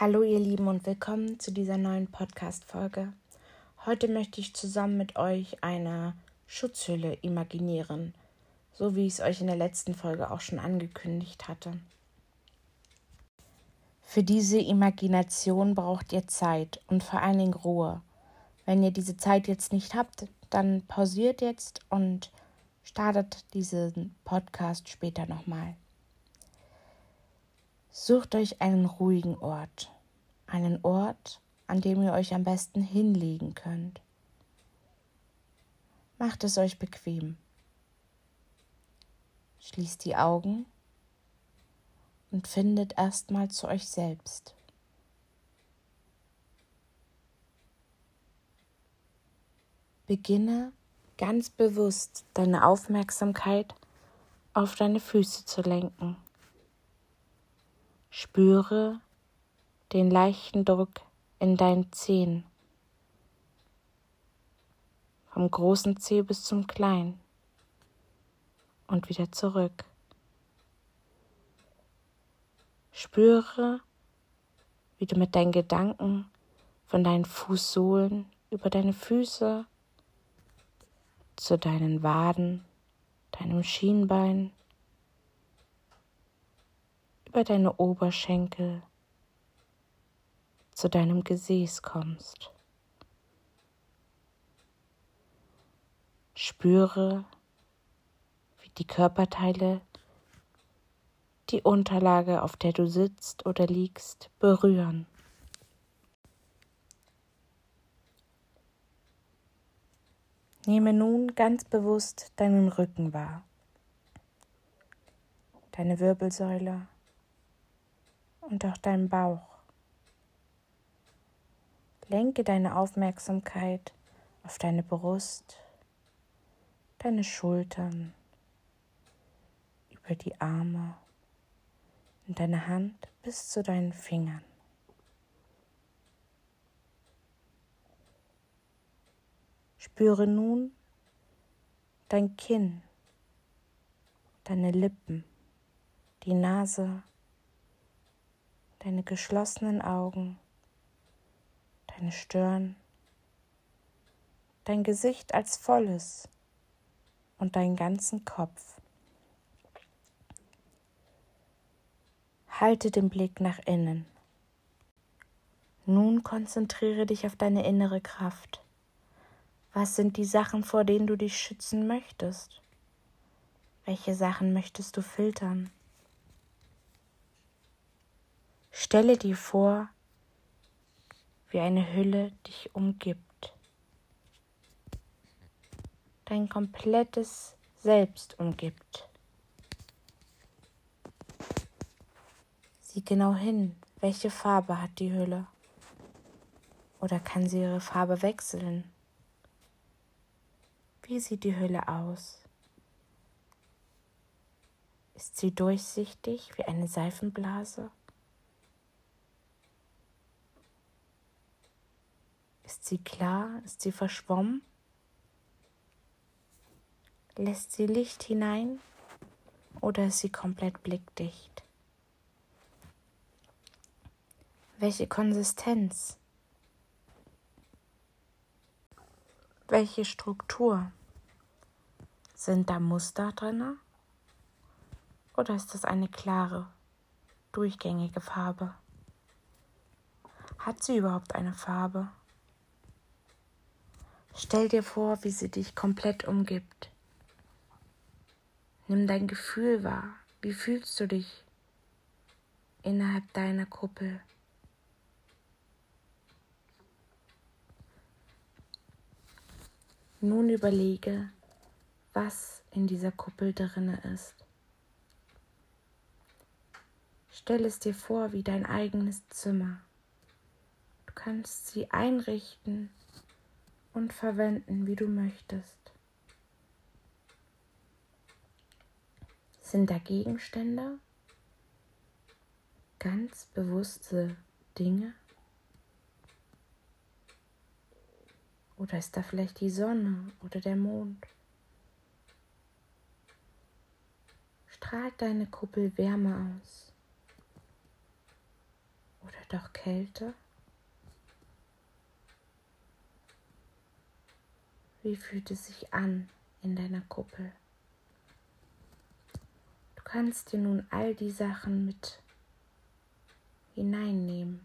Hallo 0.00 0.22
ihr 0.22 0.40
Lieben 0.40 0.66
und 0.66 0.86
willkommen 0.86 1.38
zu 1.40 1.52
dieser 1.52 1.76
neuen 1.76 2.06
Podcast-Folge. 2.06 3.12
Heute 3.84 4.08
möchte 4.08 4.40
ich 4.40 4.54
zusammen 4.54 4.96
mit 4.96 5.16
euch 5.16 5.62
eine 5.62 6.14
Schutzhülle 6.46 7.18
imaginieren, 7.20 8.14
so 8.72 8.96
wie 8.96 9.06
ich 9.06 9.12
es 9.12 9.20
euch 9.20 9.42
in 9.42 9.48
der 9.48 9.56
letzten 9.56 9.94
Folge 9.94 10.30
auch 10.30 10.40
schon 10.40 10.58
angekündigt 10.58 11.48
hatte. 11.48 11.72
Für 14.00 14.22
diese 14.22 14.58
Imagination 14.58 15.74
braucht 15.74 16.14
ihr 16.14 16.26
Zeit 16.26 16.80
und 16.86 17.04
vor 17.04 17.20
allen 17.20 17.38
Dingen 17.38 17.52
Ruhe. 17.52 18.00
Wenn 18.64 18.82
ihr 18.82 18.92
diese 18.92 19.18
Zeit 19.18 19.48
jetzt 19.48 19.70
nicht 19.70 19.92
habt, 19.92 20.28
dann 20.48 20.80
pausiert 20.88 21.42
jetzt 21.42 21.80
und 21.90 22.30
startet 22.84 23.44
diesen 23.52 24.14
Podcast 24.24 24.88
später 24.88 25.26
nochmal. 25.26 25.74
Sucht 27.92 28.34
euch 28.34 28.60
einen 28.62 28.84
ruhigen 28.84 29.36
Ort, 29.38 29.90
einen 30.46 30.78
Ort, 30.84 31.40
an 31.66 31.80
dem 31.80 32.02
ihr 32.02 32.12
euch 32.12 32.34
am 32.34 32.44
besten 32.44 32.82
hinlegen 32.82 33.54
könnt. 33.54 34.00
Macht 36.18 36.44
es 36.44 36.56
euch 36.56 36.78
bequem. 36.78 37.36
Schließt 39.58 40.04
die 40.04 40.16
Augen 40.16 40.66
und 42.30 42.46
findet 42.46 42.96
erstmal 42.96 43.50
zu 43.50 43.66
euch 43.66 43.88
selbst. 43.88 44.54
Beginne 50.06 50.72
ganz 51.18 51.50
bewusst 51.50 52.24
deine 52.34 52.66
Aufmerksamkeit 52.66 53.74
auf 54.54 54.74
deine 54.74 55.00
Füße 55.00 55.44
zu 55.44 55.62
lenken. 55.62 56.16
Spüre 58.12 59.00
den 59.92 60.10
leichten 60.10 60.64
Druck 60.64 60.90
in 61.38 61.56
deinen 61.56 61.92
Zehen, 61.92 62.44
vom 65.26 65.48
großen 65.48 65.96
Zeh 65.96 66.22
bis 66.22 66.42
zum 66.42 66.66
kleinen 66.66 67.20
und 68.88 69.08
wieder 69.08 69.30
zurück. 69.30 69.84
Spüre, 72.90 73.80
wie 74.98 75.06
du 75.06 75.16
mit 75.16 75.36
deinen 75.36 75.52
Gedanken 75.52 76.28
von 76.86 77.04
deinen 77.04 77.24
Fußsohlen 77.24 78.26
über 78.50 78.70
deine 78.70 78.92
Füße 78.92 79.64
zu 81.36 81.58
deinen 81.58 82.02
Waden, 82.02 82.64
deinem 83.30 83.62
Schienbein, 83.62 84.52
über 87.40 87.44
deine 87.44 87.72
Oberschenkel 87.76 88.82
zu 90.72 90.90
deinem 90.90 91.24
Gesäß 91.24 91.80
kommst. 91.80 92.52
Spüre, 96.34 97.24
wie 98.60 98.68
die 98.76 98.86
Körperteile 98.86 99.80
die 101.48 101.62
Unterlage, 101.62 102.42
auf 102.42 102.58
der 102.58 102.74
du 102.74 102.86
sitzt 102.86 103.46
oder 103.46 103.66
liegst, 103.66 104.28
berühren. 104.38 105.06
Nehme 110.66 110.92
nun 110.92 111.34
ganz 111.34 111.64
bewusst 111.64 112.34
deinen 112.36 112.68
Rücken 112.68 113.14
wahr, 113.14 113.42
deine 115.72 115.98
Wirbelsäule, 116.00 116.86
und 118.50 118.64
auch 118.64 118.76
deinen 118.76 119.08
Bauch. 119.08 119.40
Lenke 122.08 122.42
deine 122.42 122.76
Aufmerksamkeit 122.76 123.92
auf 124.42 124.58
deine 124.58 124.82
Brust, 124.82 125.56
deine 126.98 127.22
Schultern, 127.22 128.12
über 129.90 130.16
die 130.16 130.38
Arme 130.40 130.96
und 132.26 132.40
deine 132.40 132.66
Hand 132.66 133.08
bis 133.22 133.48
zu 133.48 133.62
deinen 133.62 133.92
Fingern. 133.92 134.42
Spüre 139.78 140.26
nun 140.26 140.72
dein 142.08 142.36
Kinn, 142.36 142.82
deine 144.44 144.72
Lippen, 144.72 145.24
die 146.24 146.34
Nase, 146.34 147.04
deine 148.80 149.02
geschlossenen 149.02 149.82
Augen, 149.82 150.38
deine 151.86 152.12
Stirn, 152.12 152.76
dein 154.64 154.84
Gesicht 154.84 155.34
als 155.34 155.56
volles 155.56 156.28
und 157.38 157.56
deinen 157.56 157.76
ganzen 157.76 158.24
Kopf. 158.24 158.80
Halte 162.48 162.90
den 162.90 163.08
Blick 163.08 163.40
nach 163.40 163.58
innen. 163.66 164.06
Nun 165.86 166.22
konzentriere 166.22 167.06
dich 167.06 167.26
auf 167.26 167.36
deine 167.36 167.66
innere 167.66 168.00
Kraft. 168.00 168.62
Was 169.72 169.96
sind 169.96 170.16
die 170.16 170.24
Sachen, 170.24 170.64
vor 170.64 170.84
denen 170.84 171.06
du 171.06 171.16
dich 171.16 171.38
schützen 171.38 171.86
möchtest? 171.86 172.60
Welche 173.84 174.14
Sachen 174.14 174.52
möchtest 174.52 174.96
du 174.96 175.02
filtern? 175.02 175.70
Stelle 178.70 179.16
dir 179.16 179.36
vor, 179.36 179.88
wie 181.50 181.60
eine 181.60 181.92
Hülle 181.92 182.30
dich 182.46 182.70
umgibt. 182.74 183.52
Dein 186.24 186.48
komplettes 186.48 187.56
Selbst 187.78 188.38
umgibt. 188.38 189.08
Sieh 192.80 193.04
genau 193.04 193.34
hin, 193.34 193.74
welche 194.00 194.30
Farbe 194.30 194.80
hat 194.80 194.98
die 194.98 195.12
Hülle. 195.12 195.46
Oder 197.00 197.18
kann 197.18 197.48
sie 197.48 197.62
ihre 197.62 197.80
Farbe 197.80 198.22
wechseln? 198.22 198.90
Wie 201.02 201.18
sieht 201.18 201.44
die 201.44 201.56
Hülle 201.56 201.88
aus? 201.88 202.38
Ist 205.14 205.36
sie 205.36 205.54
durchsichtig 205.54 206.56
wie 206.56 206.64
eine 206.64 206.86
Seifenblase? 206.86 207.90
Ist 212.70 212.86
sie 212.86 212.98
klar? 212.98 213.60
Ist 213.64 213.80
sie 213.80 213.90
verschwommen? 213.90 214.62
Lässt 217.34 217.72
sie 217.72 217.86
Licht 217.86 218.22
hinein 218.22 218.78
oder 219.80 220.06
ist 220.06 220.20
sie 220.20 220.30
komplett 220.30 220.80
blickdicht? 220.84 221.64
Welche 224.78 225.08
Konsistenz? 225.08 226.16
Welche 229.66 230.04
Struktur? 230.04 230.92
Sind 232.36 232.70
da 232.70 232.78
Muster 232.78 233.32
drin? 233.32 233.78
Oder 235.36 235.56
ist 235.56 235.74
das 235.74 235.84
eine 235.84 236.06
klare, 236.06 236.68
durchgängige 237.50 238.20
Farbe? 238.20 238.76
Hat 240.60 240.84
sie 240.84 240.98
überhaupt 240.98 241.34
eine 241.34 241.52
Farbe? 241.52 242.12
Stell 244.34 244.68
dir 244.68 244.82
vor, 244.82 245.22
wie 245.24 245.30
sie 245.30 245.48
dich 245.48 245.74
komplett 245.74 246.24
umgibt. 246.24 246.90
Nimm 248.88 249.06
dein 249.06 249.26
Gefühl 249.26 249.84
wahr. 249.84 250.14
Wie 250.42 250.52
fühlst 250.52 250.98
du 250.98 251.06
dich 251.06 251.44
innerhalb 252.82 253.30
deiner 253.32 253.66
Kuppel? 253.66 254.20
Nun 260.22 260.48
überlege, 260.48 261.30
was 262.12 262.60
in 262.72 262.86
dieser 262.86 263.12
Kuppel 263.12 263.54
drinne 263.54 264.00
ist. 264.12 264.34
Stell 267.32 267.64
es 267.64 267.78
dir 267.78 267.94
vor 267.94 268.32
wie 268.32 268.42
dein 268.42 268.66
eigenes 268.66 269.26
Zimmer. 269.30 269.80
Du 271.06 271.12
kannst 271.14 271.68
sie 271.68 271.90
einrichten, 271.90 272.90
und 273.92 274.12
verwenden, 274.12 274.86
wie 274.86 274.96
du 274.96 275.08
möchtest. 275.08 275.92
Sind 279.60 279.90
da 279.90 279.98
Gegenstände? 279.98 280.98
Ganz 282.98 283.46
bewusste 283.54 284.36
Dinge? 284.78 285.14
Oder 288.76 288.98
ist 288.98 289.16
da 289.16 289.22
vielleicht 289.22 289.60
die 289.60 289.70
Sonne 289.70 290.32
oder 290.42 290.60
der 290.60 290.76
Mond? 290.76 291.26
Strahlt 294.68 295.20
deine 295.20 295.46
Kuppel 295.46 295.96
Wärme 295.98 296.58
aus? 296.58 296.92
Oder 299.22 299.60
auch 299.60 299.72
Kälte? 299.72 300.34
Wie 305.10 305.16
fühlt 305.16 305.50
es 305.50 305.66
sich 305.66 305.92
an 305.92 306.28
in 306.62 306.76
deiner 306.76 307.00
Kuppel? 307.00 307.50
Du 309.96 310.02
kannst 310.04 310.52
dir 310.52 310.60
nun 310.60 310.86
all 310.90 311.16
die 311.16 311.32
Sachen 311.32 311.84
mit 311.84 312.20
hineinnehmen. 313.74 314.60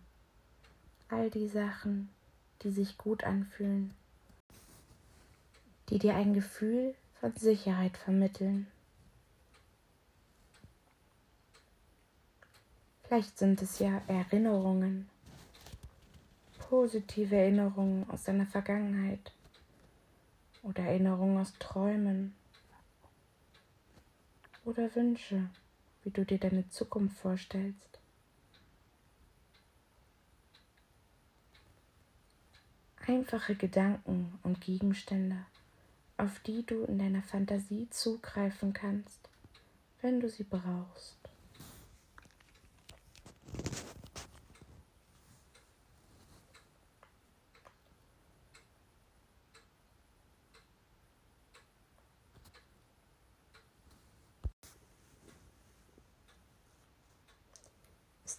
All 1.09 1.31
die 1.31 1.47
Sachen, 1.47 2.09
die 2.61 2.69
sich 2.69 2.99
gut 2.99 3.23
anfühlen, 3.23 3.95
die 5.89 5.97
dir 5.97 6.13
ein 6.13 6.35
Gefühl 6.35 6.93
von 7.19 7.35
Sicherheit 7.35 7.97
vermitteln. 7.97 8.67
Vielleicht 13.01 13.39
sind 13.39 13.63
es 13.63 13.79
ja 13.79 13.99
Erinnerungen, 14.05 15.09
positive 16.69 17.35
Erinnerungen 17.35 18.07
aus 18.11 18.25
deiner 18.25 18.45
Vergangenheit 18.45 19.31
oder 20.65 20.83
Erinnerungen 20.83 21.39
aus 21.39 21.53
Träumen 21.59 22.33
oder 24.65 24.93
Wünsche, 24.95 25.47
wie 26.03 26.09
du 26.09 26.25
dir 26.25 26.39
deine 26.39 26.67
Zukunft 26.69 27.17
vorstellst. 27.19 27.99
Einfache 33.07 33.55
Gedanken 33.55 34.39
und 34.41 34.59
Gegenstände, 34.61 35.37
auf 36.17 36.39
die 36.39 36.65
du 36.65 36.83
in 36.85 36.97
deiner 36.97 37.21
Fantasie 37.21 37.87
zugreifen 37.91 38.73
kannst, 38.73 39.29
wenn 40.01 40.19
du 40.19 40.27
sie 40.27 40.43
brauchst. 40.43 41.24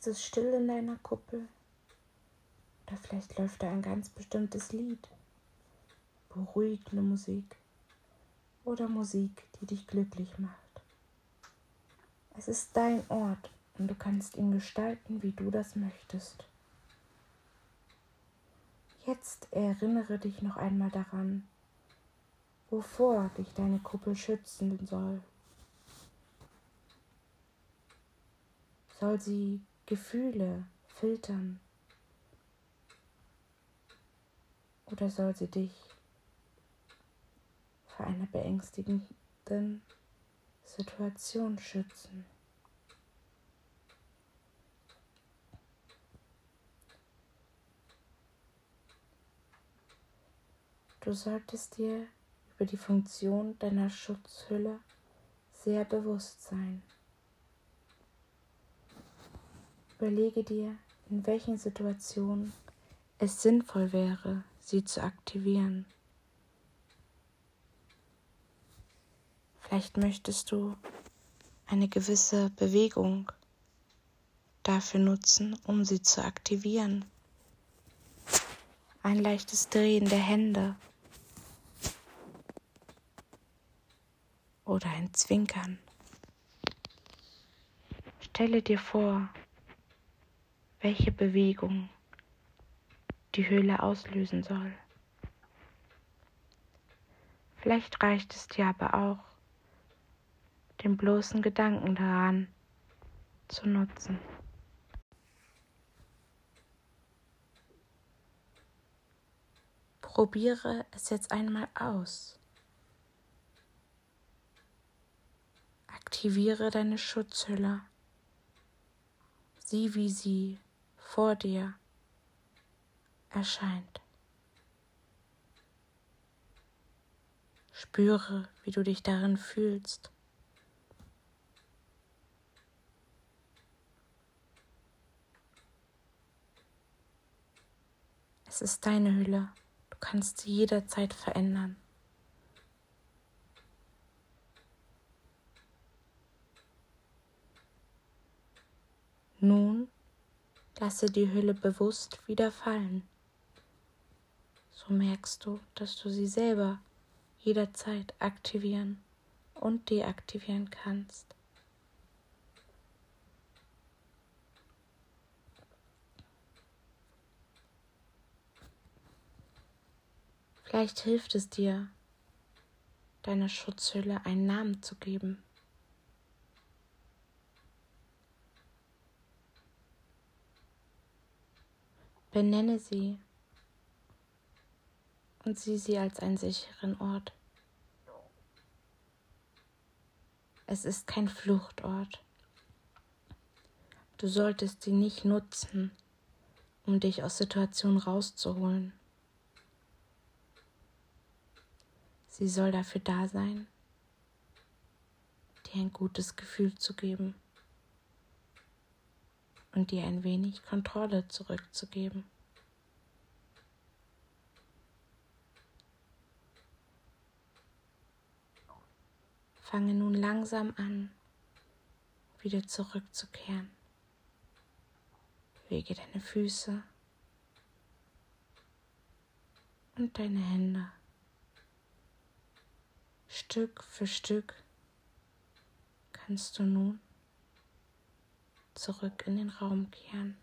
Ist 0.07 0.19
es 0.19 0.25
still 0.25 0.55
in 0.55 0.69
deiner 0.69 0.95
Kuppel? 0.99 1.49
Oder 2.87 2.97
vielleicht 2.97 3.37
läuft 3.37 3.61
da 3.61 3.69
ein 3.69 3.83
ganz 3.83 4.09
bestimmtes 4.09 4.71
Lied, 4.71 5.09
beruhigende 6.29 7.03
Musik 7.03 7.57
oder 8.65 8.87
Musik, 8.87 9.43
die 9.59 9.67
dich 9.67 9.89
glücklich 9.89 10.39
macht. 10.39 10.55
Es 12.39 12.47
ist 12.47 12.77
dein 12.77 13.03
Ort 13.11 13.51
und 13.79 13.89
du 13.89 13.97
kannst 13.97 14.37
ihn 14.37 14.53
gestalten, 14.53 15.25
wie 15.25 15.33
du 15.33 15.51
das 15.51 15.75
möchtest. 15.75 16.45
Jetzt 19.07 19.49
erinnere 19.51 20.21
dich 20.21 20.41
noch 20.41 20.57
einmal 20.57 20.93
daran, 20.93 21.49
wovor 22.71 23.29
dich 23.37 23.53
deine 23.55 23.81
Kuppel 23.81 24.15
schützen 24.15 24.87
soll. 24.87 25.21
Soll 29.01 29.21
sie 29.21 29.61
Gefühle 29.87 30.65
filtern? 30.89 31.61
Oder 34.87 35.09
soll 35.09 35.35
sie 35.37 35.47
dich 35.47 35.73
vor 37.87 38.07
einer 38.09 38.27
beängstigenden 38.27 39.83
Situation 40.65 41.57
schützen? 41.61 42.27
Du 50.99 51.13
solltest 51.15 51.79
dir 51.79 52.09
über 52.57 52.67
die 52.67 52.77
Funktion 52.77 53.57
deiner 53.61 53.89
Schutzhülle 53.89 54.81
sehr 55.53 55.85
bewusst 55.85 56.43
sein. 56.43 56.83
Überlege 60.07 60.45
dir, 60.45 60.79
in 61.11 61.27
welchen 61.27 61.59
Situationen 61.59 62.53
es 63.19 63.43
sinnvoll 63.43 63.93
wäre, 63.93 64.45
sie 64.61 64.85
zu 64.85 65.03
aktivieren. 65.03 65.85
Vielleicht 69.63 69.97
möchtest 69.97 70.53
du 70.53 70.77
eine 71.67 71.89
gewisse 71.89 72.51
Bewegung 72.51 73.33
dafür 74.63 75.01
nutzen, 75.01 75.59
um 75.65 75.85
sie 75.85 76.01
zu 76.01 76.23
aktivieren. 76.23 77.05
Ein 79.03 79.19
leichtes 79.19 79.71
Drehen 79.71 80.09
der 80.09 80.21
Hände 80.21 80.77
oder 84.65 84.89
ein 84.89 85.13
Zwinkern. 85.15 85.81
Stelle 88.21 88.63
dir 88.63 88.79
vor, 88.79 89.29
welche 90.87 91.11
Bewegung 91.11 91.89
die 93.35 93.49
Höhle 93.49 93.83
auslösen 93.83 94.45
soll. 94.45 94.73
Vielleicht 97.57 98.01
reicht 98.01 98.33
es 98.37 98.47
dir 98.47 98.67
aber 98.67 98.95
auch, 98.95 99.19
den 100.85 100.97
bloßen 100.97 101.43
Gedanken 101.43 101.97
daran 101.97 102.47
zu 103.49 103.69
nutzen. 103.69 104.21
Probiere 110.03 110.87
es 110.93 111.11
jetzt 111.11 111.33
einmal 111.33 111.67
aus. 111.75 112.39
Aktiviere 115.89 116.71
deine 116.71 116.97
Schutzhülle. 116.97 117.81
Sieh, 119.59 119.93
wie 119.97 120.11
sie 120.11 120.61
vor 121.07 121.37
dir 121.37 121.75
erscheint. 123.31 124.01
Spüre, 127.73 128.49
wie 128.65 128.71
du 128.71 128.83
dich 128.83 129.03
darin 129.03 129.37
fühlst. 129.37 130.11
Es 138.47 138.61
ist 138.61 138.85
deine 138.85 139.15
Hülle. 139.15 139.53
Du 139.91 139.97
kannst 140.01 140.41
sie 140.41 140.51
jederzeit 140.51 141.15
verändern. 141.15 141.77
Nun 149.41 149.89
lasse 150.79 151.07
die 151.07 151.33
Hülle 151.33 151.55
bewusst 151.55 152.21
wieder 152.27 152.53
fallen 152.53 153.03
so 154.87 154.93
merkst 154.93 155.45
du, 155.45 155.59
dass 155.75 155.97
du 155.97 156.11
sie 156.11 156.27
selber 156.27 156.79
jederzeit 157.41 158.15
aktivieren 158.19 159.03
und 159.55 159.91
deaktivieren 159.91 160.71
kannst. 160.71 161.35
Vielleicht 170.63 171.01
hilft 171.01 171.35
es 171.35 171.49
dir, 171.49 171.89
deiner 173.23 173.49
Schutzhülle 173.49 174.25
einen 174.25 174.47
Namen 174.47 174.83
zu 174.83 174.95
geben. 174.97 175.43
Benenne 182.37 182.79
sie 182.79 183.19
und 185.47 185.59
sieh 185.59 185.79
sie 185.79 185.97
als 185.97 186.19
einen 186.19 186.37
sicheren 186.37 187.01
Ort. 187.01 187.33
Es 190.67 190.85
ist 190.85 191.07
kein 191.07 191.31
Fluchtort. 191.31 192.23
Du 194.19 194.29
solltest 194.29 194.83
sie 194.83 194.93
nicht 194.93 195.25
nutzen, 195.25 195.93
um 196.85 197.01
dich 197.01 197.23
aus 197.23 197.39
Situationen 197.39 197.97
rauszuholen. 197.97 198.93
Sie 202.29 202.51
soll 202.51 202.71
dafür 202.71 203.01
da 203.01 203.29
sein, 203.29 203.67
dir 205.69 205.81
ein 205.81 205.93
gutes 205.95 206.37
Gefühl 206.37 206.75
zu 206.75 206.93
geben 206.93 207.35
und 209.77 209.91
dir 209.91 210.05
ein 210.05 210.25
wenig 210.25 210.65
Kontrolle 210.65 211.29
zurückzugeben. 211.29 212.25
Fange 219.55 219.93
nun 219.93 220.15
langsam 220.15 220.73
an, 220.79 221.13
wieder 222.41 222.67
zurückzukehren. 222.67 223.71
Bewege 225.69 225.95
deine 225.95 226.23
Füße 226.23 226.83
und 229.97 230.19
deine 230.19 230.41
Hände. 230.41 230.91
Stück 233.29 233.85
für 233.85 234.07
Stück 234.07 234.55
kannst 236.13 236.59
du 236.59 236.63
nun 236.63 237.01
zurück 238.77 239.25
in 239.27 239.37
den 239.37 239.49
Raum 239.49 239.91
kehren. 239.91 240.37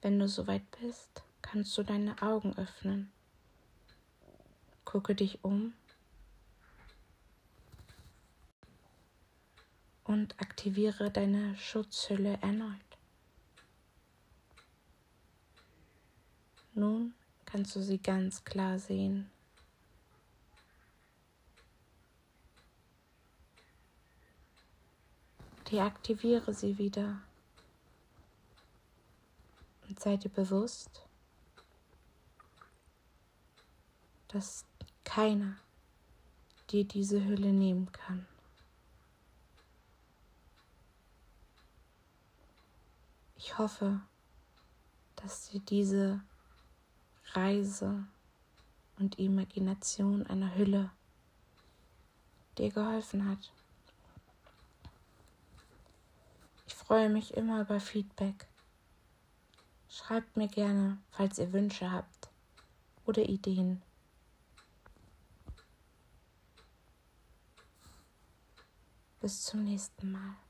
Wenn 0.00 0.18
du 0.18 0.28
soweit 0.28 0.62
bist, 0.80 1.22
kannst 1.42 1.76
du 1.76 1.82
deine 1.82 2.20
Augen 2.22 2.56
öffnen. 2.56 3.12
Gucke 4.84 5.14
dich 5.14 5.44
um 5.44 5.74
und 10.04 10.40
aktiviere 10.40 11.10
deine 11.10 11.56
Schutzhülle 11.56 12.38
erneut. 12.40 12.72
Nun 16.74 17.12
kannst 17.44 17.76
du 17.76 17.82
sie 17.82 17.98
ganz 17.98 18.44
klar 18.44 18.78
sehen. 18.78 19.30
Deaktiviere 25.70 26.54
sie 26.54 26.78
wieder 26.78 27.20
und 29.88 30.00
sei 30.00 30.16
dir 30.16 30.30
bewusst, 30.30 31.06
dass 34.28 34.64
keiner 35.04 35.56
dir 36.70 36.84
diese 36.84 37.24
Hülle 37.24 37.52
nehmen 37.52 37.90
kann. 37.92 38.26
Ich 43.36 43.56
hoffe, 43.56 44.00
dass 45.16 45.48
dir 45.48 45.60
diese 45.60 46.20
Reise 47.32 48.04
und 48.98 49.18
Imagination 49.18 50.26
einer 50.26 50.54
Hülle 50.54 50.90
dir 52.58 52.70
geholfen 52.70 53.28
hat. 53.28 53.50
Ich 56.66 56.74
freue 56.88 57.10
mich 57.10 57.34
immer 57.34 57.60
über 57.60 57.80
Feedback. 57.80 58.46
Schreibt 59.90 60.38
mir 60.38 60.48
gerne, 60.48 60.96
falls 61.10 61.38
ihr 61.38 61.52
Wünsche 61.52 61.92
habt 61.92 62.30
oder 63.04 63.28
Ideen. 63.28 63.82
Bis 69.20 69.42
zum 69.44 69.64
nächsten 69.64 70.12
Mal. 70.12 70.47